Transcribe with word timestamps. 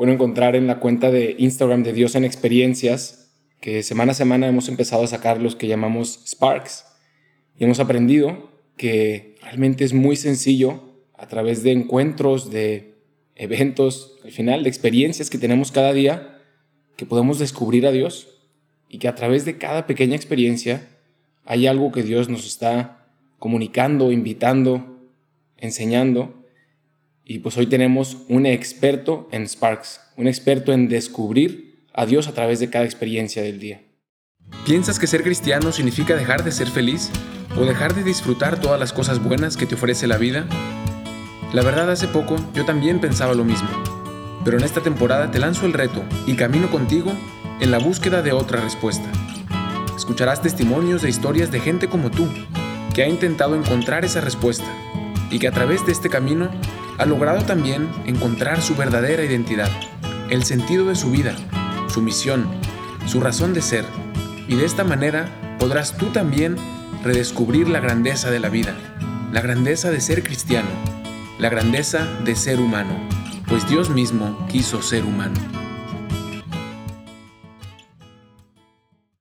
pueden 0.00 0.14
encontrar 0.14 0.56
en 0.56 0.66
la 0.66 0.80
cuenta 0.80 1.10
de 1.10 1.34
Instagram 1.36 1.82
de 1.82 1.92
Dios 1.92 2.14
en 2.14 2.24
Experiencias, 2.24 3.34
que 3.60 3.82
semana 3.82 4.12
a 4.12 4.14
semana 4.14 4.48
hemos 4.48 4.70
empezado 4.70 5.04
a 5.04 5.06
sacar 5.06 5.42
los 5.42 5.56
que 5.56 5.66
llamamos 5.66 6.22
Sparks. 6.26 6.86
Y 7.58 7.64
hemos 7.64 7.80
aprendido 7.80 8.50
que 8.78 9.36
realmente 9.42 9.84
es 9.84 9.92
muy 9.92 10.16
sencillo 10.16 10.82
a 11.12 11.26
través 11.26 11.62
de 11.62 11.72
encuentros, 11.72 12.50
de 12.50 12.94
eventos, 13.34 14.16
al 14.24 14.30
final 14.30 14.62
de 14.62 14.70
experiencias 14.70 15.28
que 15.28 15.36
tenemos 15.36 15.70
cada 15.70 15.92
día, 15.92 16.40
que 16.96 17.04
podemos 17.04 17.38
descubrir 17.38 17.86
a 17.86 17.92
Dios 17.92 18.40
y 18.88 19.00
que 19.00 19.08
a 19.08 19.14
través 19.14 19.44
de 19.44 19.58
cada 19.58 19.86
pequeña 19.86 20.16
experiencia 20.16 20.88
hay 21.44 21.66
algo 21.66 21.92
que 21.92 22.02
Dios 22.02 22.30
nos 22.30 22.46
está 22.46 23.06
comunicando, 23.38 24.12
invitando, 24.12 24.98
enseñando. 25.58 26.39
Y 27.24 27.40
pues 27.40 27.56
hoy 27.56 27.66
tenemos 27.66 28.18
un 28.28 28.46
experto 28.46 29.28
en 29.30 29.46
Sparks, 29.46 30.00
un 30.16 30.26
experto 30.26 30.72
en 30.72 30.88
descubrir 30.88 31.86
a 31.94 32.06
Dios 32.06 32.28
a 32.28 32.34
través 32.34 32.60
de 32.60 32.70
cada 32.70 32.84
experiencia 32.84 33.42
del 33.42 33.60
día. 33.60 33.82
¿Piensas 34.64 34.98
que 34.98 35.06
ser 35.06 35.22
cristiano 35.22 35.72
significa 35.72 36.16
dejar 36.16 36.44
de 36.44 36.52
ser 36.52 36.68
feliz 36.68 37.10
o 37.56 37.64
dejar 37.64 37.94
de 37.94 38.02
disfrutar 38.02 38.60
todas 38.60 38.80
las 38.80 38.92
cosas 38.92 39.22
buenas 39.22 39.56
que 39.56 39.66
te 39.66 39.74
ofrece 39.74 40.06
la 40.06 40.16
vida? 40.16 40.46
La 41.52 41.62
verdad 41.62 41.90
hace 41.90 42.08
poco 42.08 42.36
yo 42.54 42.64
también 42.64 43.00
pensaba 43.00 43.34
lo 43.34 43.44
mismo, 43.44 43.68
pero 44.44 44.58
en 44.58 44.64
esta 44.64 44.80
temporada 44.80 45.30
te 45.30 45.38
lanzo 45.38 45.66
el 45.66 45.72
reto 45.72 46.04
y 46.26 46.34
camino 46.34 46.70
contigo 46.70 47.12
en 47.60 47.70
la 47.70 47.78
búsqueda 47.78 48.22
de 48.22 48.32
otra 48.32 48.60
respuesta. 48.60 49.10
Escucharás 49.96 50.42
testimonios 50.42 51.02
de 51.02 51.10
historias 51.10 51.50
de 51.50 51.60
gente 51.60 51.88
como 51.88 52.10
tú, 52.10 52.28
que 52.94 53.02
ha 53.02 53.08
intentado 53.08 53.54
encontrar 53.54 54.04
esa 54.04 54.20
respuesta 54.20 54.66
y 55.30 55.38
que 55.38 55.48
a 55.48 55.52
través 55.52 55.84
de 55.86 55.92
este 55.92 56.08
camino 56.08 56.50
ha 57.00 57.06
logrado 57.06 57.42
también 57.46 57.88
encontrar 58.04 58.60
su 58.60 58.76
verdadera 58.76 59.24
identidad, 59.24 59.70
el 60.28 60.44
sentido 60.44 60.84
de 60.84 60.94
su 60.94 61.10
vida, 61.10 61.34
su 61.88 62.02
misión, 62.02 62.46
su 63.06 63.20
razón 63.20 63.54
de 63.54 63.62
ser. 63.62 63.86
Y 64.48 64.56
de 64.56 64.66
esta 64.66 64.84
manera 64.84 65.56
podrás 65.58 65.96
tú 65.96 66.08
también 66.08 66.56
redescubrir 67.02 67.70
la 67.70 67.80
grandeza 67.80 68.30
de 68.30 68.38
la 68.38 68.50
vida, 68.50 68.74
la 69.32 69.40
grandeza 69.40 69.90
de 69.90 70.02
ser 70.02 70.22
cristiano, 70.22 70.68
la 71.38 71.48
grandeza 71.48 72.06
de 72.22 72.36
ser 72.36 72.60
humano, 72.60 72.92
pues 73.48 73.66
Dios 73.66 73.88
mismo 73.88 74.46
quiso 74.50 74.82
ser 74.82 75.04
humano. 75.04 75.40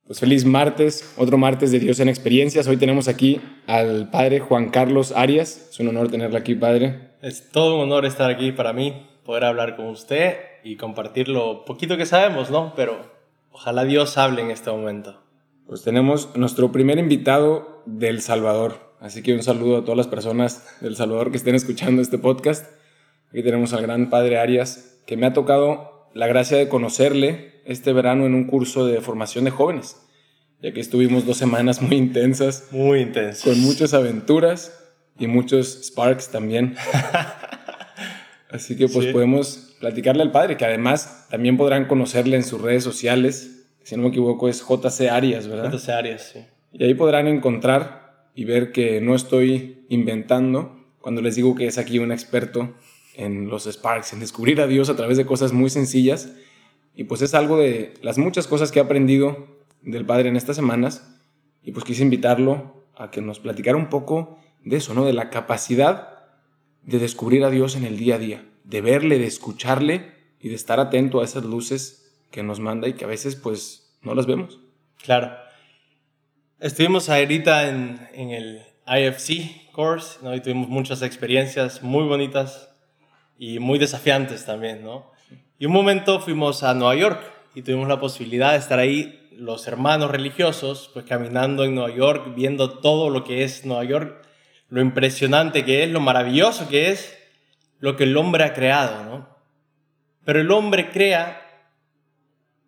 Pues 0.05 0.19
feliz 0.19 0.43
martes, 0.43 1.13
otro 1.15 1.37
martes 1.37 1.71
de 1.71 1.79
Dios 1.79 2.01
en 2.01 2.09
Experiencias. 2.09 2.67
Hoy 2.67 2.75
tenemos 2.75 3.07
aquí 3.07 3.39
al 3.67 4.09
padre 4.09 4.41
Juan 4.41 4.69
Carlos 4.69 5.13
Arias. 5.15 5.69
Es 5.71 5.79
un 5.79 5.87
honor 5.87 6.11
tenerlo 6.11 6.37
aquí, 6.37 6.55
padre. 6.55 7.08
Es 7.21 7.51
todo 7.51 7.75
un 7.75 7.81
honor 7.81 8.05
estar 8.05 8.31
aquí 8.31 8.53
para 8.53 8.71
mí, 8.71 9.05
poder 9.25 9.43
hablar 9.43 9.75
con 9.75 9.87
usted 9.87 10.37
y 10.63 10.77
compartir 10.77 11.27
lo 11.27 11.65
poquito 11.65 11.97
que 11.97 12.05
sabemos, 12.05 12.49
¿no? 12.49 12.73
Pero 12.77 12.97
ojalá 13.51 13.83
Dios 13.83 14.17
hable 14.17 14.41
en 14.41 14.51
este 14.51 14.71
momento. 14.71 15.21
Pues 15.67 15.83
tenemos 15.83 16.33
nuestro 16.37 16.71
primer 16.71 16.97
invitado 16.97 17.83
del 17.85 18.21
Salvador. 18.21 18.95
Así 19.01 19.21
que 19.21 19.33
un 19.33 19.43
saludo 19.43 19.79
a 19.79 19.81
todas 19.81 19.97
las 19.97 20.07
personas 20.07 20.77
del 20.79 20.95
Salvador 20.95 21.29
que 21.29 21.35
estén 21.35 21.55
escuchando 21.55 22.01
este 22.01 22.17
podcast. 22.17 22.71
Aquí 23.31 23.43
tenemos 23.43 23.73
al 23.73 23.81
gran 23.81 24.09
padre 24.09 24.39
Arias, 24.39 25.01
que 25.05 25.17
me 25.17 25.25
ha 25.25 25.33
tocado 25.33 26.09
la 26.13 26.27
gracia 26.27 26.57
de 26.57 26.69
conocerle 26.69 27.61
este 27.65 27.91
verano 27.91 28.27
en 28.27 28.33
un 28.33 28.47
curso 28.47 28.85
de 28.85 29.01
formación 29.01 29.43
de 29.43 29.51
jóvenes, 29.51 29.97
ya 30.61 30.71
que 30.71 30.79
estuvimos 30.79 31.25
dos 31.25 31.35
semanas 31.35 31.81
muy 31.81 31.97
intensas. 31.97 32.69
Muy 32.71 33.01
intensas. 33.01 33.43
Con 33.43 33.59
muchas 33.59 33.93
aventuras 33.93 34.78
y 35.19 35.27
muchos 35.27 35.81
sparks 35.83 36.29
también. 36.29 36.75
Así 38.49 38.75
que 38.75 38.87
pues 38.87 39.07
podemos 39.07 39.75
platicarle 39.79 40.23
al 40.23 40.31
padre, 40.31 40.57
que 40.57 40.65
además 40.65 41.27
también 41.29 41.57
podrán 41.57 41.85
conocerle 41.85 42.35
en 42.35 42.43
sus 42.43 42.61
redes 42.61 42.83
sociales. 42.83 43.67
Si 43.83 43.95
no 43.95 44.03
me 44.03 44.09
equivoco 44.09 44.49
es 44.49 44.65
JC 44.67 45.09
Arias, 45.11 45.47
¿verdad? 45.47 45.71
JC 45.71 45.89
Arias, 45.89 46.31
sí. 46.33 46.39
Y 46.71 46.83
ahí 46.83 46.93
podrán 46.93 47.27
encontrar 47.27 48.29
y 48.33 48.45
ver 48.45 48.71
que 48.71 49.01
no 49.01 49.15
estoy 49.15 49.85
inventando 49.89 50.79
cuando 50.99 51.21
les 51.21 51.35
digo 51.35 51.55
que 51.55 51.67
es 51.67 51.77
aquí 51.77 51.99
un 51.99 52.11
experto 52.11 52.73
en 53.15 53.49
los 53.49 53.65
Sparks, 53.65 54.13
en 54.13 54.19
descubrir 54.19 54.61
a 54.61 54.67
Dios 54.67 54.89
a 54.89 54.95
través 54.95 55.17
de 55.17 55.25
cosas 55.25 55.51
muy 55.51 55.69
sencillas 55.69 56.31
y 56.95 57.05
pues 57.05 57.21
es 57.21 57.33
algo 57.33 57.57
de 57.57 57.93
las 58.01 58.17
muchas 58.17 58.47
cosas 58.47 58.71
que 58.71 58.79
he 58.79 58.81
aprendido 58.81 59.47
del 59.81 60.05
Padre 60.05 60.27
en 60.27 60.35
estas 60.35 60.57
semanas. 60.57 61.17
Y 61.63 61.71
pues 61.71 61.85
quise 61.85 62.03
invitarlo 62.03 62.85
a 62.93 63.09
que 63.09 63.21
nos 63.21 63.39
platicara 63.39 63.77
un 63.77 63.87
poco 63.87 64.37
de 64.63 64.77
eso, 64.77 64.93
¿no? 64.93 65.05
De 65.05 65.13
la 65.13 65.29
capacidad 65.29 66.19
de 66.83 66.99
descubrir 66.99 67.43
a 67.43 67.49
Dios 67.49 67.75
en 67.75 67.85
el 67.85 67.97
día 67.97 68.15
a 68.15 68.19
día, 68.19 68.45
de 68.63 68.81
verle, 68.81 69.19
de 69.19 69.27
escucharle 69.27 70.13
y 70.39 70.49
de 70.49 70.55
estar 70.55 70.79
atento 70.79 71.21
a 71.21 71.25
esas 71.25 71.43
luces 71.43 72.15
que 72.31 72.43
nos 72.43 72.59
manda 72.59 72.87
y 72.87 72.93
que 72.93 73.05
a 73.05 73.07
veces 73.07 73.35
pues 73.35 73.97
no 74.01 74.15
las 74.15 74.25
vemos. 74.25 74.59
Claro. 75.03 75.31
Estuvimos 76.59 77.09
ahorita 77.09 77.69
en, 77.69 78.07
en 78.13 78.31
el 78.31 78.61
IFC 78.85 79.71
course, 79.71 80.19
¿no? 80.21 80.35
Y 80.35 80.41
tuvimos 80.41 80.67
muchas 80.67 81.01
experiencias 81.01 81.81
muy 81.83 82.03
bonitas 82.03 82.69
y 83.37 83.59
muy 83.59 83.79
desafiantes 83.79 84.45
también, 84.45 84.83
¿no? 84.83 85.11
Y 85.57 85.65
un 85.65 85.71
momento 85.71 86.19
fuimos 86.19 86.63
a 86.63 86.73
Nueva 86.73 86.95
York 86.95 87.21
y 87.55 87.61
tuvimos 87.61 87.87
la 87.87 87.99
posibilidad 87.99 88.51
de 88.51 88.57
estar 88.57 88.79
ahí 88.79 89.29
los 89.31 89.67
hermanos 89.67 90.11
religiosos, 90.11 90.89
pues 90.93 91.05
caminando 91.05 91.63
en 91.63 91.75
Nueva 91.75 91.95
York, 91.95 92.33
viendo 92.35 92.79
todo 92.79 93.09
lo 93.09 93.23
que 93.23 93.43
es 93.43 93.65
Nueva 93.65 93.85
York, 93.85 94.21
lo 94.69 94.81
impresionante 94.81 95.65
que 95.65 95.83
es, 95.83 95.89
lo 95.89 95.99
maravilloso 95.99 96.69
que 96.69 96.89
es, 96.89 97.17
lo 97.79 97.95
que 97.95 98.03
el 98.03 98.15
hombre 98.17 98.43
ha 98.43 98.53
creado, 98.53 99.03
¿no? 99.03 99.29
Pero 100.25 100.41
el 100.41 100.51
hombre 100.51 100.89
crea 100.91 101.41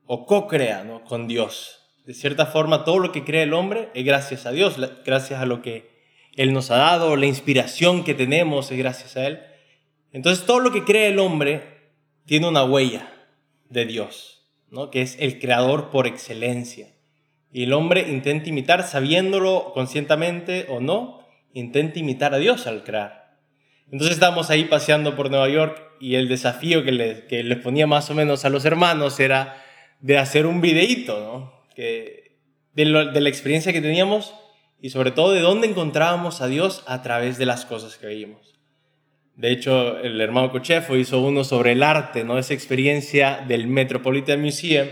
o 0.06 0.26
co-crea, 0.26 0.84
¿no? 0.84 1.04
Con 1.04 1.28
Dios. 1.28 1.80
De 2.06 2.14
cierta 2.14 2.48
forma, 2.48 2.84
todo 2.84 3.00
lo 3.00 3.12
que 3.12 3.24
crea 3.24 3.44
el 3.44 3.54
hombre 3.54 3.90
es 3.94 4.04
gracias 4.04 4.46
a 4.46 4.52
Dios, 4.52 4.78
gracias 5.06 5.40
a 5.40 5.46
lo 5.46 5.62
que 5.62 5.92
Él 6.36 6.54
nos 6.54 6.72
ha 6.72 6.78
dado, 6.78 7.16
la 7.16 7.28
inspiración 7.28 8.04
que 8.04 8.16
tenemos 8.16 8.72
es 8.72 8.78
gracias 8.78 9.16
a 9.16 9.28
Él. 9.28 9.42
Entonces, 10.12 10.46
todo 10.46 10.60
lo 10.60 10.72
que 10.72 10.84
crea 10.84 11.08
el 11.08 11.20
hombre 11.20 11.94
tiene 12.26 12.48
una 12.48 12.64
huella 12.64 13.14
de 13.70 13.86
Dios, 13.86 14.44
¿no? 14.70 14.90
que 14.90 15.02
es 15.02 15.18
el 15.20 15.40
creador 15.40 15.90
por 15.92 16.08
excelencia. 16.08 16.88
Y 17.52 17.64
el 17.64 17.74
hombre 17.74 18.10
intenta 18.10 18.50
imitar, 18.50 18.84
sabiéndolo 18.84 19.72
conscientemente 19.74 20.66
o 20.70 20.80
no, 20.80 21.21
intenta 21.54 22.00
imitar 22.00 22.34
a 22.34 22.38
Dios 22.38 22.68
al 22.68 22.84
crear. 22.84 23.38
Entonces 23.92 24.16
estamos 24.16 24.50
ahí 24.50 24.66
paseando 24.66 25.16
por 25.16 25.30
Nueva 25.30 25.50
York 25.50 25.82
y 26.00 26.16
el 26.16 26.28
desafío 26.28 26.84
que 26.84 26.92
les, 26.92 27.58
ponía 27.58 27.88
más 27.88 28.10
o 28.10 28.14
menos 28.16 28.46
a 28.46 28.50
los 28.50 28.66
hermanos 28.66 29.20
era 29.20 29.62
de 30.00 30.18
hacer 30.18 30.46
un 30.46 30.62
videíto, 30.62 31.20
¿no? 31.20 31.66
de, 31.76 32.38
de 32.74 33.22
la 33.22 33.30
experiencia 33.30 33.74
que 33.74 33.82
teníamos 33.82 34.34
y 34.82 34.90
sobre 34.90 35.12
todo 35.12 35.32
de 35.32 35.42
dónde 35.42 35.68
encontrábamos 35.68 36.42
a 36.42 36.48
Dios 36.48 36.84
a 36.88 37.02
través 37.02 37.38
de 37.38 37.46
las 37.46 37.66
cosas 37.66 37.98
que 37.98 38.08
veíamos. 38.08 38.60
De 39.36 39.52
hecho, 39.52 39.98
el 40.00 40.20
hermano 40.20 40.52
Cochefo 40.52 40.96
hizo 40.96 41.22
uno 41.22 41.44
sobre 41.44 41.72
el 41.72 41.84
arte, 41.84 42.24
¿no? 42.24 42.38
Esa 42.38 42.54
experiencia 42.54 43.44
del 43.48 43.68
Metropolitan 43.68 44.42
Museum, 44.42 44.88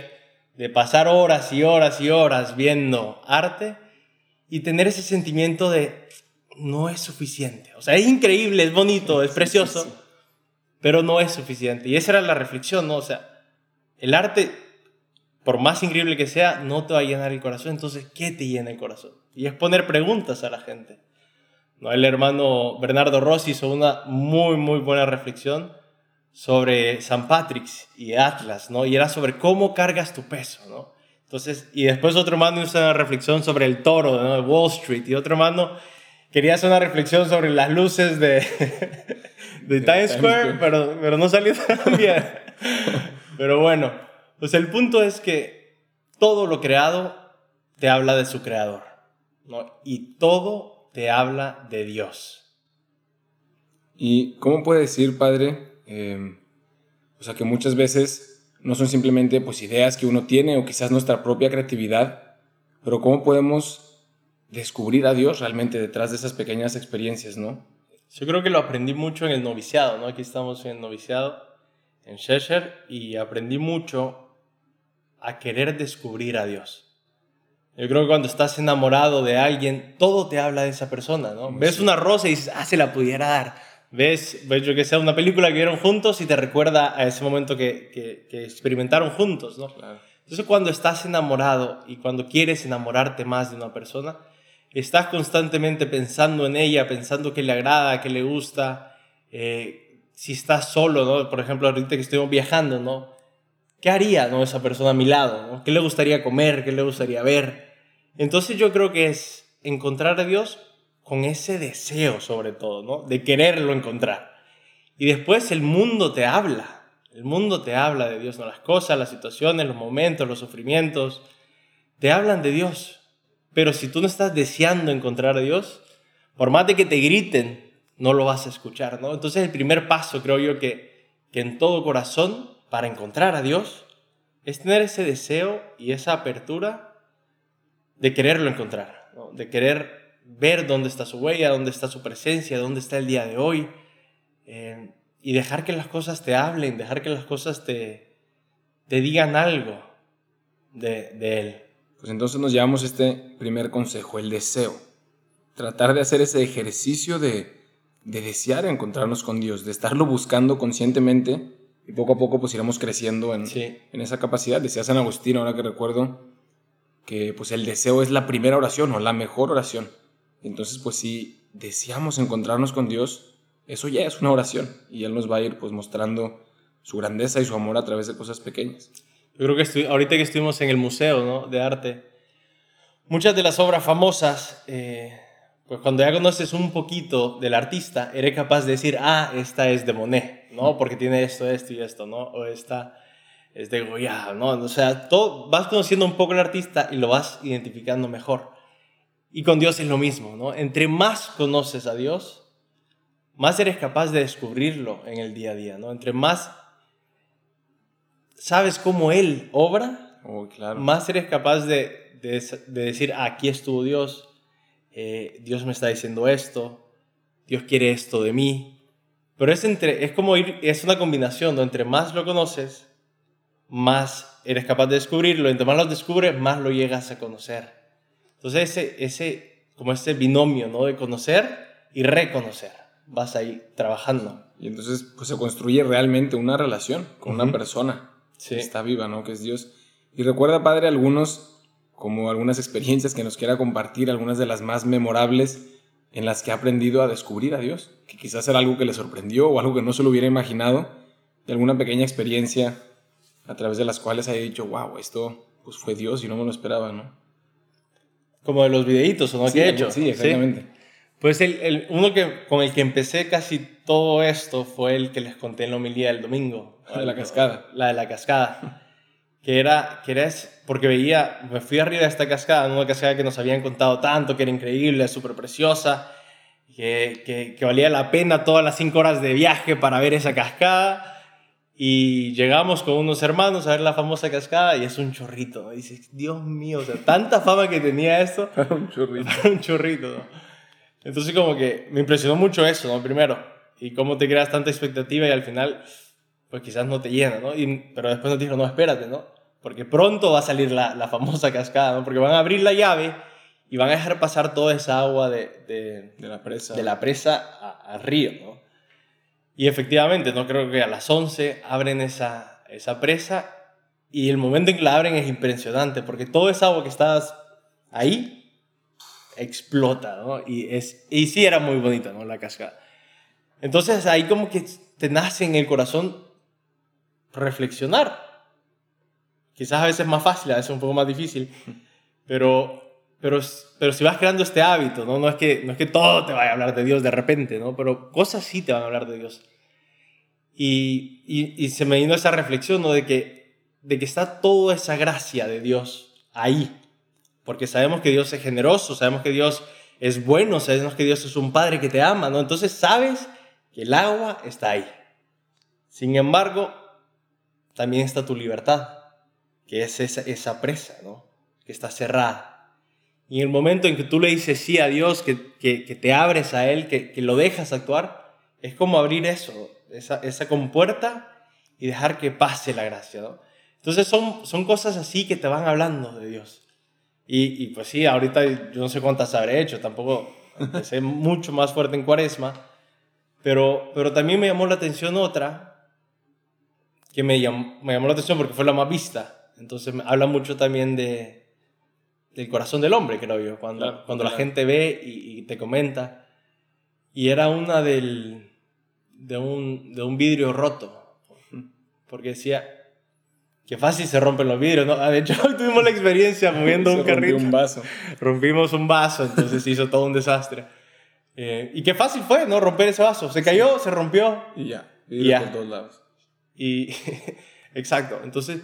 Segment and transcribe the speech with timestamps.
[0.55, 3.75] de pasar horas y horas y horas viendo arte
[4.49, 6.07] y tener ese sentimiento de
[6.59, 7.73] no es suficiente.
[7.75, 9.87] O sea, es increíble, es bonito, es precioso,
[10.81, 11.89] pero no es suficiente.
[11.89, 12.97] Y esa era la reflexión, ¿no?
[12.97, 13.43] O sea,
[13.97, 14.51] el arte,
[15.43, 17.71] por más increíble que sea, no te va a llenar el corazón.
[17.71, 19.11] Entonces, ¿qué te llena el corazón?
[19.35, 20.99] Y es poner preguntas a la gente.
[21.79, 21.91] ¿no?
[21.91, 25.73] El hermano Bernardo Rossi hizo una muy, muy buena reflexión
[26.31, 28.85] sobre San Patrick's y Atlas, ¿no?
[28.85, 30.93] Y era sobre cómo cargas tu peso, ¿no?
[31.23, 34.35] Entonces, y después otro hermano hizo una reflexión sobre el toro, ¿no?
[34.35, 35.77] De Wall Street, y otro hermano
[36.31, 38.45] quería hacer una reflexión sobre las luces de,
[39.63, 42.23] de Times Square, pero, pero no salió tan bien.
[43.37, 43.91] Pero bueno,
[44.39, 45.79] pues el punto es que
[46.17, 47.15] todo lo creado
[47.79, 48.83] te habla de su creador,
[49.45, 49.79] ¿no?
[49.83, 52.57] Y todo te habla de Dios.
[53.95, 55.81] ¿Y cómo puede decir, Padre?
[55.85, 56.39] Em,
[57.19, 60.91] o sea, que muchas veces no son simplemente pues, ideas que uno tiene o quizás
[60.91, 62.37] nuestra propia creatividad,
[62.83, 63.88] pero ¿cómo podemos
[64.49, 67.65] descubrir a Dios realmente detrás de esas pequeñas experiencias, no?
[68.11, 70.07] Yo creo que lo aprendí mucho en el noviciado, ¿no?
[70.07, 71.47] Aquí estamos en el noviciado.
[72.05, 74.35] en Cheshire y aprendí mucho
[75.19, 76.97] a querer descubrir a Dios.
[77.77, 81.51] Yo creo que cuando estás enamorado de alguien, todo te habla de esa persona, ¿no?
[81.53, 83.55] Ves una rosa y dices, ah, se la pudiera dar.
[83.91, 87.23] Ves, ves yo que sea una película que vieron juntos y te recuerda a ese
[87.23, 89.73] momento que, que, que experimentaron juntos, ¿no?
[89.73, 89.99] Claro.
[90.23, 94.17] Entonces cuando estás enamorado y cuando quieres enamorarte más de una persona,
[94.71, 98.97] estás constantemente pensando en ella, pensando qué le agrada, qué le gusta.
[99.31, 101.29] Eh, si estás solo, ¿no?
[101.29, 103.15] Por ejemplo, ahorita que estuvimos viajando, ¿no?
[103.81, 104.43] ¿Qué haría, ¿no?
[104.43, 105.63] Esa persona a mi lado.
[105.63, 106.65] ¿Qué le gustaría comer?
[106.65, 107.73] ¿Qué le gustaría ver?
[108.17, 110.59] Entonces yo creo que es encontrar a Dios
[111.03, 113.07] con ese deseo sobre todo, ¿no?
[113.07, 114.37] De quererlo encontrar.
[114.97, 116.83] Y después el mundo te habla,
[117.13, 118.45] el mundo te habla de Dios, ¿no?
[118.45, 121.21] Las cosas, las situaciones, los momentos, los sufrimientos,
[121.99, 122.98] te hablan de Dios.
[123.59, 125.81] Pero si tú no estás deseando encontrar a Dios,
[126.37, 129.13] por más de que te griten, no lo vas a escuchar, ¿no?
[129.13, 133.85] Entonces el primer paso, creo yo, que, en todo corazón, para encontrar a Dios,
[134.45, 136.93] es tener ese deseo y esa apertura
[137.97, 142.79] de quererlo encontrar, de querer ver dónde está su huella, dónde está su presencia, dónde
[142.79, 143.67] está el día de hoy,
[144.45, 144.91] eh,
[145.21, 148.15] y dejar que las cosas te hablen, dejar que las cosas te,
[148.87, 149.83] te digan algo
[150.71, 151.68] de Él.
[151.99, 154.73] Pues entonces nos llevamos este primer consejo, el deseo.
[155.55, 157.59] Tratar de hacer ese ejercicio de,
[158.05, 161.57] de desear encontrarnos con Dios, de estarlo buscando conscientemente
[161.87, 163.77] y poco a poco pues iremos creciendo en, Sí.
[163.91, 164.61] en esa capacidad.
[164.61, 166.21] Decía San Agustín, ahora que recuerdo,
[167.05, 169.89] que pues el deseo es la primera oración o la mejor oración.
[170.41, 173.35] Entonces pues si deseamos encontrarnos con Dios,
[173.67, 176.39] eso ya es una oración y Él nos va a ir pues mostrando
[176.81, 178.89] su grandeza y su amor a través de cosas pequeñas.
[179.39, 181.47] Yo creo que ahorita que estuvimos en el Museo ¿no?
[181.47, 182.03] de Arte,
[183.07, 185.17] muchas de las obras famosas, eh,
[185.65, 189.85] pues cuando ya conoces un poquito del artista, eres capaz de decir, ah, esta es
[189.85, 190.77] de Monet, ¿no?
[190.77, 192.17] Porque tiene esto, esto y esto, ¿no?
[192.17, 192.97] O esta
[193.53, 194.49] es de Goya, ¿no?
[194.49, 198.51] O sea, todo, vas conociendo un poco el artista y lo vas identificando mejor.
[199.31, 200.53] Y con Dios es lo mismo, ¿no?
[200.53, 202.51] Entre más conoces a Dios,
[203.35, 205.93] más eres capaz de descubrirlo en el día a día, ¿no?
[205.93, 206.51] Entre más
[208.39, 210.79] sabes cómo Él obra, Oh, claro.
[210.79, 214.29] más eres capaz de, de, de decir, "Ah, aquí estuvo Dios,
[214.91, 216.91] eh, Dios me está diciendo esto,
[217.47, 218.75] Dios quiere esto de mí.
[219.37, 221.61] Pero es, entre, es como ir, es una combinación, ¿no?
[221.61, 222.87] entre más lo conoces,
[223.67, 227.69] más eres capaz de descubrirlo, entre más lo descubres, más lo llegas a conocer.
[228.35, 230.85] Entonces ese, ese como ese binomio, ¿no?
[230.85, 232.71] De conocer y reconocer,
[233.07, 234.45] vas ahí trabajando.
[234.59, 238.55] Y entonces pues se construye realmente una relación con una persona Sí.
[238.55, 239.23] está viva, ¿no?
[239.23, 239.73] Que es Dios.
[240.15, 241.61] Y recuerda, Padre, algunos,
[241.93, 245.67] como algunas experiencias que nos quiera compartir, algunas de las más memorables
[246.11, 248.93] en las que ha aprendido a descubrir a Dios, que quizás era algo que le
[248.93, 250.89] sorprendió o algo que no se lo hubiera imaginado,
[251.45, 252.81] de alguna pequeña experiencia
[253.45, 256.45] a través de las cuales haya dicho, wow, esto pues fue Dios y no me
[256.45, 257.11] lo esperaba, ¿no?
[258.43, 259.51] Como de los videitos, ¿o no?
[259.51, 259.91] que he hecho.
[259.91, 260.65] Sí, exactamente.
[261.19, 265.21] Pues el, el- uno que, con el que empecé casi todo esto fue el que
[265.21, 266.78] les conté en la homilía del domingo.
[266.91, 267.65] La de la cascada.
[267.73, 268.83] La de la cascada.
[269.41, 270.29] Que era, que era
[270.65, 274.35] porque veía, me fui arriba de esta cascada, una cascada que nos habían contado tanto,
[274.35, 276.11] que era increíble, súper preciosa,
[276.75, 280.35] que, que, que valía la pena todas las cinco horas de viaje para ver esa
[280.35, 281.15] cascada.
[281.81, 285.71] Y llegamos con unos hermanos a ver la famosa cascada y es un chorrito.
[285.71, 289.29] Y dices, Dios mío, o sea, tanta fama que tenía esto Un churrito.
[289.45, 290.49] un chorrito, ¿no?
[291.03, 293.01] Entonces como que me impresionó mucho eso, ¿no?
[293.01, 293.41] Primero,
[293.79, 295.83] y cómo te creas tanta expectativa y al final,
[296.49, 297.55] pues quizás no te llena, ¿no?
[297.55, 299.25] Y, pero después nos dijo, no, espérate, ¿no?
[299.61, 302.03] Porque pronto va a salir la, la famosa cascada, ¿no?
[302.03, 303.13] Porque van a abrir la llave
[303.69, 306.73] y van a dejar pasar toda esa agua de, de, De la presa.
[306.73, 307.37] de la presa
[307.85, 308.59] al río, ¿no?
[309.55, 313.53] Y efectivamente, no creo que a las 11 abren esa, esa presa
[314.09, 317.21] y el momento en que la abren es impresionante porque todo esa agua que está
[317.91, 318.49] ahí
[319.35, 320.41] explota, ¿no?
[320.47, 322.25] Y, es, y sí era muy bonita, ¿no?
[322.25, 322.79] La cascada.
[323.61, 324.63] Entonces ahí como que
[324.97, 326.28] te nace en el corazón
[327.33, 328.29] reflexionar.
[329.53, 331.49] Quizás a veces es más fácil, a veces un poco más difícil,
[332.25, 332.81] pero,
[333.19, 333.39] pero,
[333.77, 335.19] pero si vas creando este hábito, ¿no?
[335.19, 337.59] No es, que, no es que todo te vaya a hablar de Dios de repente,
[337.59, 337.75] ¿no?
[337.75, 339.41] Pero cosas sí te van a hablar de Dios.
[340.53, 342.91] Y, y, y se me vino esa reflexión, ¿no?
[342.91, 346.75] De que, de que está toda esa gracia de Dios ahí.
[347.43, 349.63] Porque sabemos que Dios es generoso, sabemos que Dios
[349.99, 352.39] es bueno, sabemos que Dios es un Padre que te ama, ¿no?
[352.39, 353.27] Entonces sabes
[353.73, 354.89] que el agua está ahí.
[355.89, 356.73] Sin embargo,
[357.79, 358.89] también está tu libertad,
[359.65, 361.25] que es esa, esa presa, ¿no?
[361.63, 362.75] Que está cerrada.
[363.29, 365.95] Y en el momento en que tú le dices sí a Dios, que, que, que
[365.95, 370.49] te abres a Él, que, que lo dejas actuar, es como abrir eso, esa, esa
[370.49, 373.39] compuerta, y dejar que pase la gracia, ¿no?
[373.77, 376.67] Entonces son, son cosas así que te van hablando de Dios.
[377.25, 378.43] Y, y pues sí, ahorita
[378.73, 382.61] yo no sé cuántas habré hecho, tampoco empecé mucho más fuerte en cuaresma,
[383.41, 385.68] pero, pero también me llamó la atención otra,
[387.13, 389.51] que me llamó, me llamó la atención porque fue la más vista.
[389.57, 391.47] Entonces habla mucho también de,
[392.33, 396.25] del corazón del hombre, creo yo, cuando, cuando la gente ve y, y, te comenta.
[397.13, 398.51] Y era una del,
[399.11, 401.17] de, un, de un vidrio roto,
[402.07, 402.63] porque decía,
[403.69, 404.93] que fácil se rompen los vidrios, ¿no?
[404.93, 407.37] Ah, de hecho, hoy tuvimos la experiencia moviendo un carrito.
[407.37, 407.83] un vaso.
[408.19, 410.65] Rompimos un vaso, entonces se hizo todo un desastre.
[411.35, 412.59] Eh, y qué fácil fue, ¿no?
[412.59, 413.31] Romper ese vaso.
[413.31, 414.43] Se cayó, se rompió.
[414.55, 414.89] Y ya.
[415.07, 415.41] Y ya.
[415.41, 416.01] por todos lados.
[416.59, 416.93] Y,
[417.73, 418.19] exacto.
[418.23, 418.61] Entonces,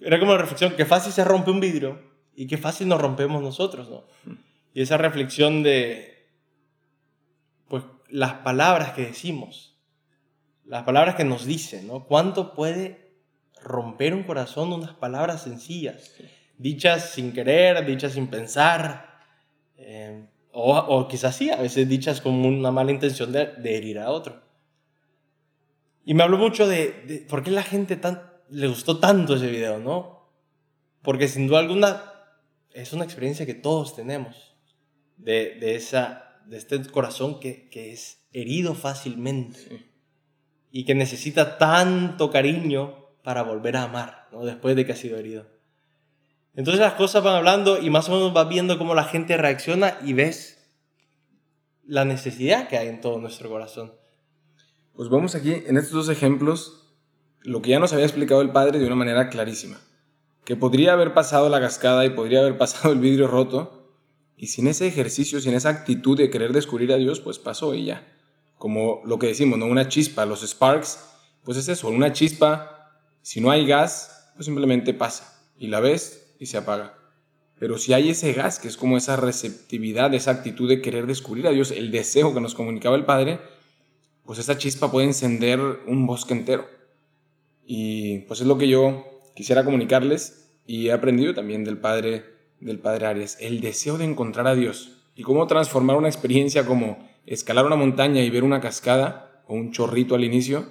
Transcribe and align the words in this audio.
era 0.00 0.18
como 0.18 0.32
una 0.32 0.40
reflexión, 0.40 0.74
qué 0.76 0.86
fácil 0.86 1.12
se 1.12 1.24
rompe 1.24 1.50
un 1.50 1.60
vidrio 1.60 2.00
y 2.34 2.46
qué 2.46 2.56
fácil 2.56 2.88
nos 2.88 3.00
rompemos 3.00 3.42
nosotros, 3.42 3.88
¿no? 3.90 4.04
Y 4.72 4.80
esa 4.82 4.96
reflexión 4.96 5.62
de, 5.62 6.26
pues, 7.68 7.84
las 8.08 8.32
palabras 8.34 8.92
que 8.92 9.02
decimos, 9.02 9.78
las 10.64 10.84
palabras 10.84 11.14
que 11.14 11.24
nos 11.24 11.44
dicen, 11.44 11.86
¿no? 11.86 12.06
¿Cuánto 12.06 12.54
puede 12.54 13.12
romper 13.62 14.14
un 14.14 14.24
corazón 14.24 14.72
unas 14.72 14.94
palabras 14.94 15.42
sencillas, 15.42 16.14
dichas 16.58 17.10
sin 17.10 17.32
querer, 17.32 17.84
dichas 17.84 18.12
sin 18.12 18.28
pensar, 18.28 19.20
eh, 19.76 20.26
o, 20.56 21.08
quizás 21.08 21.36
sí, 21.36 21.50
a 21.50 21.56
veces 21.56 21.88
dichas 21.88 22.20
con 22.20 22.32
una 22.34 22.70
mala 22.70 22.92
intención 22.92 23.32
de, 23.32 23.52
herir 23.64 23.98
a 23.98 24.10
otro. 24.10 24.43
Y 26.04 26.14
me 26.14 26.22
habló 26.22 26.38
mucho 26.38 26.66
de, 26.66 27.24
por 27.28 27.42
qué 27.42 27.50
la 27.50 27.62
gente 27.62 27.96
tan, 27.96 28.22
le 28.50 28.68
gustó 28.68 28.98
tanto 28.98 29.36
ese 29.36 29.50
video, 29.50 29.78
¿no? 29.78 30.30
Porque 31.02 31.28
sin 31.28 31.46
duda 31.46 31.60
alguna 31.60 32.12
es 32.72 32.92
una 32.92 33.04
experiencia 33.04 33.46
que 33.46 33.54
todos 33.54 33.94
tenemos, 33.94 34.54
de, 35.16 35.56
de 35.60 35.76
esa, 35.76 36.40
de 36.46 36.58
este 36.58 36.82
corazón 36.90 37.40
que, 37.40 37.68
que 37.70 37.92
es 37.92 38.26
herido 38.32 38.74
fácilmente 38.74 39.88
y 40.70 40.84
que 40.84 40.94
necesita 40.94 41.56
tanto 41.56 42.30
cariño 42.30 43.04
para 43.22 43.42
volver 43.42 43.76
a 43.76 43.84
amar, 43.84 44.28
¿no? 44.32 44.44
después 44.44 44.76
de 44.76 44.84
que 44.84 44.92
ha 44.92 44.96
sido 44.96 45.18
herido. 45.18 45.46
Entonces 46.54 46.80
las 46.80 46.94
cosas 46.94 47.22
van 47.22 47.36
hablando 47.36 47.80
y 47.80 47.90
más 47.90 48.08
o 48.08 48.12
menos 48.12 48.32
vas 48.32 48.48
viendo 48.48 48.76
cómo 48.78 48.94
la 48.94 49.04
gente 49.04 49.36
reacciona 49.36 49.98
y 50.04 50.12
ves 50.12 50.68
la 51.86 52.04
necesidad 52.04 52.68
que 52.68 52.76
hay 52.76 52.88
en 52.88 53.00
todo 53.00 53.18
nuestro 53.18 53.48
corazón. 53.48 53.94
Pues 54.94 55.08
vamos 55.08 55.34
aquí, 55.34 55.52
en 55.66 55.76
estos 55.76 55.92
dos 55.92 56.08
ejemplos, 56.08 56.94
lo 57.42 57.62
que 57.62 57.70
ya 57.70 57.80
nos 57.80 57.92
había 57.92 58.04
explicado 58.04 58.42
el 58.42 58.52
padre 58.52 58.78
de 58.78 58.86
una 58.86 58.94
manera 58.94 59.28
clarísima, 59.28 59.80
que 60.44 60.54
podría 60.54 60.92
haber 60.92 61.14
pasado 61.14 61.48
la 61.48 61.60
cascada 61.60 62.04
y 62.04 62.10
podría 62.10 62.38
haber 62.38 62.56
pasado 62.58 62.92
el 62.92 63.00
vidrio 63.00 63.26
roto, 63.26 63.90
y 64.36 64.46
sin 64.46 64.68
ese 64.68 64.86
ejercicio, 64.86 65.40
sin 65.40 65.54
esa 65.54 65.70
actitud 65.70 66.16
de 66.16 66.30
querer 66.30 66.52
descubrir 66.52 66.92
a 66.92 66.96
Dios, 66.96 67.18
pues 67.18 67.40
pasó 67.40 67.74
y 67.74 67.86
ya. 67.86 68.06
Como 68.56 69.02
lo 69.04 69.18
que 69.18 69.26
decimos, 69.26 69.58
¿no? 69.58 69.66
Una 69.66 69.88
chispa, 69.88 70.26
los 70.26 70.42
sparks, 70.42 71.00
pues 71.42 71.58
es 71.58 71.68
eso, 71.68 71.88
una 71.88 72.12
chispa 72.12 73.00
si 73.20 73.40
no 73.40 73.50
hay 73.50 73.66
gas, 73.66 74.30
pues 74.36 74.46
simplemente 74.46 74.94
pasa 74.94 75.42
y 75.58 75.66
la 75.66 75.80
ves 75.80 76.36
y 76.38 76.46
se 76.46 76.56
apaga. 76.56 76.98
Pero 77.58 77.78
si 77.78 77.94
hay 77.94 78.10
ese 78.10 78.32
gas, 78.32 78.60
que 78.60 78.68
es 78.68 78.76
como 78.76 78.96
esa 78.96 79.16
receptividad, 79.16 80.14
esa 80.14 80.30
actitud 80.30 80.68
de 80.68 80.80
querer 80.80 81.06
descubrir 81.06 81.48
a 81.48 81.50
Dios, 81.50 81.72
el 81.72 81.90
deseo 81.90 82.32
que 82.32 82.40
nos 82.40 82.54
comunicaba 82.54 82.96
el 82.96 83.04
Padre, 83.04 83.40
pues 84.24 84.38
esa 84.38 84.58
chispa 84.58 84.90
puede 84.90 85.06
encender 85.06 85.60
un 85.86 86.06
bosque 86.06 86.34
entero. 86.34 86.66
Y 87.66 88.20
pues 88.20 88.40
es 88.40 88.46
lo 88.46 88.58
que 88.58 88.68
yo 88.68 89.04
quisiera 89.34 89.64
comunicarles 89.64 90.58
y 90.66 90.88
he 90.88 90.92
aprendido 90.92 91.34
también 91.34 91.64
del 91.64 91.78
Padre, 91.78 92.24
del 92.60 92.78
Padre 92.78 93.06
Arias, 93.06 93.36
el 93.40 93.60
deseo 93.60 93.98
de 93.98 94.04
encontrar 94.04 94.46
a 94.46 94.54
Dios 94.54 95.02
y 95.14 95.22
cómo 95.22 95.46
transformar 95.46 95.96
una 95.96 96.08
experiencia 96.08 96.66
como 96.66 97.08
escalar 97.26 97.66
una 97.66 97.76
montaña 97.76 98.22
y 98.22 98.30
ver 98.30 98.44
una 98.44 98.60
cascada 98.60 99.42
o 99.46 99.54
un 99.54 99.72
chorrito 99.72 100.14
al 100.14 100.24
inicio 100.24 100.66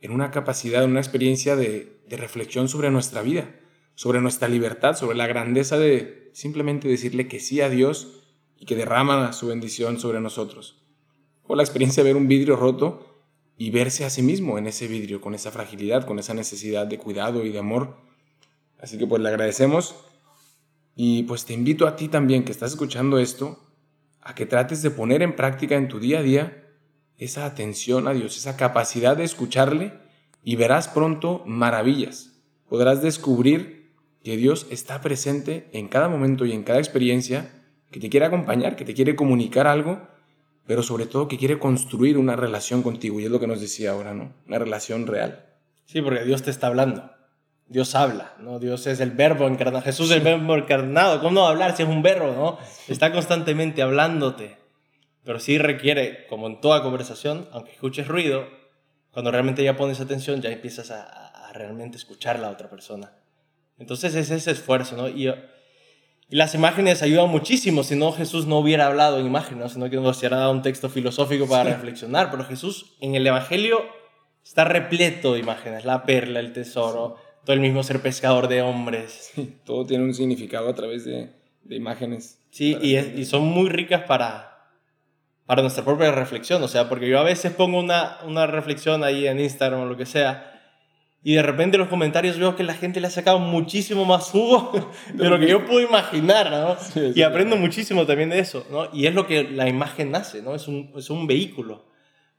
en 0.00 0.12
una 0.12 0.30
capacidad, 0.30 0.84
en 0.84 0.90
una 0.90 1.00
experiencia 1.00 1.56
de, 1.56 1.96
reflexión 2.10 2.70
sobre 2.70 2.90
nuestra 2.90 3.20
vida, 3.20 3.54
sobre 3.94 4.22
nuestra 4.22 4.48
libertad, 4.48 4.96
sobre 4.96 5.16
la 5.16 5.26
grandeza 5.26 5.78
de 5.78 6.30
simplemente 6.32 6.88
decirle 6.88 7.28
que 7.28 7.38
sí 7.38 7.60
a 7.60 7.68
Dios 7.68 8.24
y 8.56 8.64
que 8.64 8.76
derrama 8.76 9.32
su 9.34 9.48
bendición 9.48 10.00
sobre 10.00 10.20
nosotros. 10.20 10.87
O 11.48 11.56
la 11.56 11.64
experiencia 11.64 12.04
de 12.04 12.10
ver 12.10 12.16
un 12.16 12.28
vidrio 12.28 12.54
roto 12.54 13.24
y 13.56 13.70
verse 13.70 14.04
a 14.04 14.10
sí 14.10 14.22
mismo 14.22 14.56
en 14.58 14.68
ese 14.68 14.86
vidrio, 14.86 15.20
con 15.20 15.34
esa 15.34 15.50
fragilidad, 15.50 16.06
con 16.06 16.20
esa 16.20 16.34
necesidad 16.34 16.86
de 16.86 16.98
cuidado 16.98 17.44
y 17.44 17.50
de 17.50 17.58
amor. 17.58 17.96
Así 18.80 18.98
que 18.98 19.06
pues 19.06 19.20
le 19.20 19.28
agradecemos 19.28 19.96
y 20.94 21.24
pues 21.24 21.44
te 21.44 21.54
invito 21.54 21.86
a 21.86 21.96
ti 21.96 22.08
también 22.08 22.44
que 22.44 22.52
estás 22.52 22.72
escuchando 22.72 23.18
esto, 23.18 23.58
a 24.20 24.34
que 24.34 24.46
trates 24.46 24.82
de 24.82 24.90
poner 24.90 25.22
en 25.22 25.34
práctica 25.34 25.74
en 25.74 25.88
tu 25.88 25.98
día 25.98 26.20
a 26.20 26.22
día 26.22 26.68
esa 27.16 27.46
atención 27.46 28.06
a 28.06 28.12
Dios, 28.12 28.36
esa 28.36 28.56
capacidad 28.56 29.16
de 29.16 29.24
escucharle 29.24 29.92
y 30.44 30.56
verás 30.56 30.86
pronto 30.86 31.42
maravillas. 31.46 32.38
Podrás 32.68 33.02
descubrir 33.02 33.94
que 34.22 34.36
Dios 34.36 34.66
está 34.70 35.00
presente 35.00 35.68
en 35.72 35.88
cada 35.88 36.08
momento 36.08 36.44
y 36.44 36.52
en 36.52 36.62
cada 36.62 36.78
experiencia, 36.78 37.50
que 37.90 38.00
te 38.00 38.10
quiere 38.10 38.26
acompañar, 38.26 38.76
que 38.76 38.84
te 38.84 38.92
quiere 38.92 39.16
comunicar 39.16 39.66
algo, 39.66 40.06
pero 40.68 40.84
sobre 40.84 41.06
todo 41.06 41.26
que 41.26 41.36
quiere 41.36 41.58
construir 41.58 42.16
una 42.16 42.36
relación 42.36 42.84
contigo. 42.84 43.18
Y 43.18 43.24
es 43.24 43.30
lo 43.32 43.40
que 43.40 43.48
nos 43.48 43.60
decía 43.60 43.90
ahora, 43.90 44.14
¿no? 44.14 44.32
Una 44.46 44.60
relación 44.60 45.08
real. 45.08 45.46
Sí, 45.86 46.00
porque 46.00 46.22
Dios 46.22 46.44
te 46.44 46.52
está 46.52 46.68
hablando. 46.68 47.10
Dios 47.66 47.96
habla, 47.96 48.34
¿no? 48.38 48.60
Dios 48.60 48.86
es 48.86 49.00
el 49.00 49.10
verbo 49.10 49.48
encarnado. 49.48 49.82
Jesús 49.82 50.10
es 50.12 50.18
el 50.18 50.22
verbo 50.22 50.54
encarnado. 50.54 51.18
¿Cómo 51.18 51.32
no 51.32 51.48
hablar 51.48 51.76
si 51.76 51.82
es 51.82 51.88
un 51.88 52.02
verbo, 52.02 52.32
no? 52.32 52.58
Está 52.86 53.10
constantemente 53.12 53.82
hablándote 53.82 54.58
pero 55.28 55.40
sí 55.40 55.58
requiere, 55.58 56.26
como 56.26 56.46
en 56.46 56.58
toda 56.58 56.82
conversación, 56.82 57.50
aunque 57.52 57.72
escuches 57.72 58.08
ruido, 58.08 58.48
cuando 59.10 59.30
realmente 59.30 59.62
ya 59.62 59.76
pones 59.76 60.00
atención, 60.00 60.40
ya 60.40 60.48
empiezas 60.48 60.90
a, 60.90 61.52
realmente 61.52 61.98
escuchar 61.98 62.36
a 62.36 62.40
la 62.40 62.48
otra 62.48 62.70
persona. 62.70 63.12
Entonces 63.76 64.14
es 64.14 64.30
ese 64.30 64.50
esfuerzo, 64.52 64.96
¿no? 64.96 65.06
Y, 65.06 65.30
y, 66.28 66.36
las 66.36 66.54
imágenes 66.54 67.02
ayudan 67.02 67.30
muchísimo, 67.30 67.82
si 67.82 67.96
no 67.96 68.12
Jesús 68.12 68.46
no 68.46 68.58
hubiera 68.58 68.86
hablado 68.86 69.18
en 69.18 69.26
imágenes, 69.26 69.72
sino 69.72 69.88
que 69.88 69.96
nos 69.96 70.18
hubiera 70.18 70.38
dado 70.38 70.52
un 70.52 70.62
texto 70.62 70.88
filosófico 70.88 71.46
para 71.46 71.64
reflexionar, 71.64 72.30
pero 72.30 72.44
Jesús 72.44 72.96
en 73.00 73.14
el 73.14 73.26
Evangelio 73.26 73.82
está 74.44 74.64
repleto 74.64 75.34
de 75.34 75.40
imágenes, 75.40 75.84
la 75.84 76.04
perla, 76.04 76.40
el 76.40 76.52
tesoro, 76.52 77.16
todo 77.44 77.54
el 77.54 77.60
mismo 77.60 77.82
ser 77.82 78.00
pescador 78.00 78.48
de 78.48 78.62
hombres. 78.62 79.30
Sí, 79.34 79.56
todo 79.64 79.86
tiene 79.86 80.04
un 80.04 80.14
significado 80.14 80.68
a 80.68 80.74
través 80.74 81.04
de, 81.04 81.30
de 81.62 81.76
imágenes. 81.76 82.38
Sí, 82.50 82.76
y, 82.80 82.96
y 82.96 83.24
son 83.24 83.44
muy 83.44 83.68
ricas 83.68 84.02
para, 84.02 84.48
para 85.48 85.62
nuestra 85.62 85.82
propia 85.82 86.12
reflexión, 86.12 86.62
o 86.62 86.68
sea, 86.68 86.90
porque 86.90 87.08
yo 87.08 87.18
a 87.18 87.22
veces 87.22 87.52
pongo 87.52 87.78
una, 87.78 88.18
una 88.26 88.46
reflexión 88.46 89.02
ahí 89.02 89.26
en 89.26 89.40
Instagram 89.40 89.80
o 89.80 89.86
lo 89.86 89.96
que 89.96 90.04
sea, 90.04 90.57
y 91.22 91.34
de 91.34 91.42
repente 91.42 91.76
en 91.76 91.80
los 91.80 91.88
comentarios 91.88 92.38
veo 92.38 92.54
que 92.54 92.62
la 92.62 92.74
gente 92.74 93.00
le 93.00 93.08
ha 93.08 93.10
sacado 93.10 93.38
muchísimo 93.38 94.04
más 94.04 94.30
jugo 94.30 94.92
de 95.14 95.28
lo 95.28 95.38
que 95.38 95.48
yo 95.48 95.66
puedo 95.66 95.80
imaginar, 95.80 96.50
¿no? 96.50 96.76
y 97.14 97.22
aprendo 97.22 97.56
muchísimo 97.56 98.06
también 98.06 98.30
de 98.30 98.38
eso, 98.38 98.66
¿no? 98.70 98.88
Y 98.92 99.06
es 99.06 99.14
lo 99.14 99.26
que 99.26 99.44
la 99.44 99.68
imagen 99.68 100.10
nace, 100.10 100.42
¿no? 100.42 100.54
Es 100.54 100.68
un, 100.68 100.92
es 100.96 101.10
un 101.10 101.26
vehículo 101.26 101.86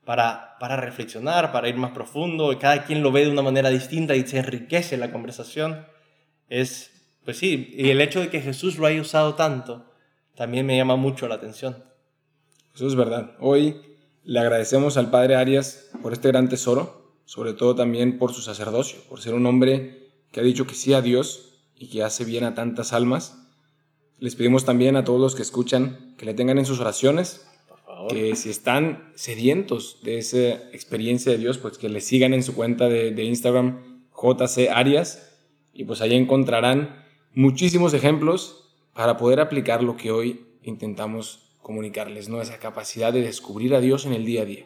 para, 0.05 0.57
para 0.59 0.75
reflexionar, 0.75 1.51
para 1.51 1.69
ir 1.69 1.75
más 1.75 1.91
profundo, 1.91 2.51
y 2.51 2.55
cada 2.55 2.83
quien 2.83 3.03
lo 3.03 3.12
ve 3.12 3.25
de 3.25 3.31
una 3.31 3.41
manera 3.41 3.69
distinta 3.69 4.15
y 4.15 4.25
se 4.25 4.39
enriquece 4.39 4.98
la 4.98 5.12
conversación. 5.12 5.86
Es, 6.48 6.91
pues 7.25 7.38
sí, 7.38 7.74
y 7.77 7.89
el 7.89 8.01
hecho 8.01 8.21
de 8.21 8.29
que 8.29 8.41
Jesús 8.41 8.77
lo 8.77 8.88
haya 8.88 9.01
usado 9.01 9.36
tanto 9.36 9.86
también 10.36 10.65
me 10.65 10.77
llama 10.77 10.95
mucho 10.95 11.27
la 11.27 11.36
atención. 11.36 11.83
Eso 12.74 12.88
es 12.88 12.95
verdad. 12.95 13.36
Hoy 13.39 13.75
le 14.24 14.39
agradecemos 14.39 14.95
al 14.95 15.12
Padre 15.12 15.36
Arias 15.36 15.91
por 16.01 16.13
este 16.13 16.29
gran 16.29 16.48
tesoro, 16.48 16.99
sobre 17.29 17.53
todo 17.53 17.75
también 17.75 18.17
por 18.17 18.33
su 18.33 18.41
sacerdocio, 18.41 19.01
por 19.07 19.21
ser 19.21 19.36
un 19.36 19.45
hombre 19.45 20.09
que 20.31 20.39
ha 20.39 20.43
dicho 20.43 20.65
que 20.65 20.74
sí 20.74 20.93
a 20.93 21.01
Dios 21.03 21.59
y 21.77 21.89
que 21.89 22.01
hace 22.01 22.25
bien 22.25 22.43
a 22.43 22.55
tantas 22.55 22.91
almas. 22.91 23.38
Les 24.17 24.36
pedimos 24.36 24.65
también 24.65 24.95
a 24.95 25.03
todos 25.03 25.21
los 25.21 25.36
que 25.36 25.43
escuchan 25.43 26.15
que 26.17 26.25
le 26.25 26.33
tengan 26.33 26.57
en 26.57 26.65
sus 26.65 26.79
oraciones, 26.79 27.48
que 28.09 28.36
si 28.36 28.50
están 28.50 29.12
sedientos 29.13 30.00
de 30.01 30.17
esa 30.17 30.53
experiencia 30.74 31.31
de 31.31 31.38
Dios, 31.38 31.59
pues 31.59 31.77
que 31.77 31.88
le 31.88 32.01
sigan 32.01 32.33
en 32.33 32.41
su 32.41 32.55
cuenta 32.55 32.89
de, 32.89 33.12
de 33.12 33.24
Instagram 33.24 34.09
JC 34.12 34.67
Arias 34.74 35.38
y 35.71 35.83
pues 35.83 36.01
ahí 36.01 36.15
encontrarán 36.15 37.05
muchísimos 37.36 37.93
ejemplos 37.93 38.74
para 38.95 39.17
poder 39.17 39.39
aplicar 39.39 39.83
lo 39.83 39.98
que 39.98 40.09
hoy 40.09 40.48
intentamos 40.63 41.51
comunicarles, 41.62 42.27
¿no? 42.27 42.41
Esa 42.41 42.57
capacidad 42.57 43.13
de 43.13 43.21
descubrir 43.21 43.75
a 43.75 43.81
Dios 43.81 44.07
en 44.07 44.13
el 44.13 44.25
día 44.25 44.41
a 44.41 44.45
día. 44.45 44.65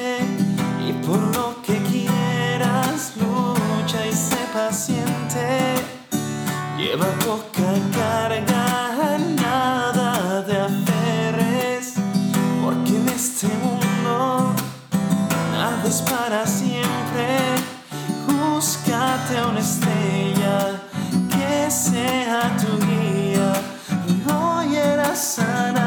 Lleva 6.91 7.07
poca 7.25 7.71
carga, 7.95 9.17
nada 9.41 10.41
de 10.41 10.57
aferres, 10.59 11.93
porque 12.61 12.97
en 12.97 13.07
este 13.07 13.47
mundo 13.47 14.53
nada 15.53 15.87
es 15.87 16.01
para 16.01 16.45
siempre. 16.45 17.29
Búscate 18.27 19.41
una 19.49 19.61
estrella 19.61 20.81
que 21.29 21.71
sea 21.71 22.57
tu 22.57 22.77
guía. 22.85 23.53
No 24.27 24.61
hieras 24.69 25.39
a 25.39 25.71
nadie, 25.71 25.80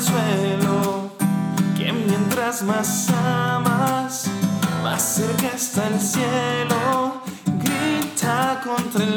suelo, 0.00 1.10
que 1.76 1.92
mientras 1.92 2.62
más 2.62 3.10
amas, 3.10 4.26
más 4.82 5.02
cerca 5.02 5.48
está 5.54 5.88
el 5.88 6.00
cielo. 6.00 7.22
Grita 7.62 8.60
contra 8.64 9.04
el 9.04 9.16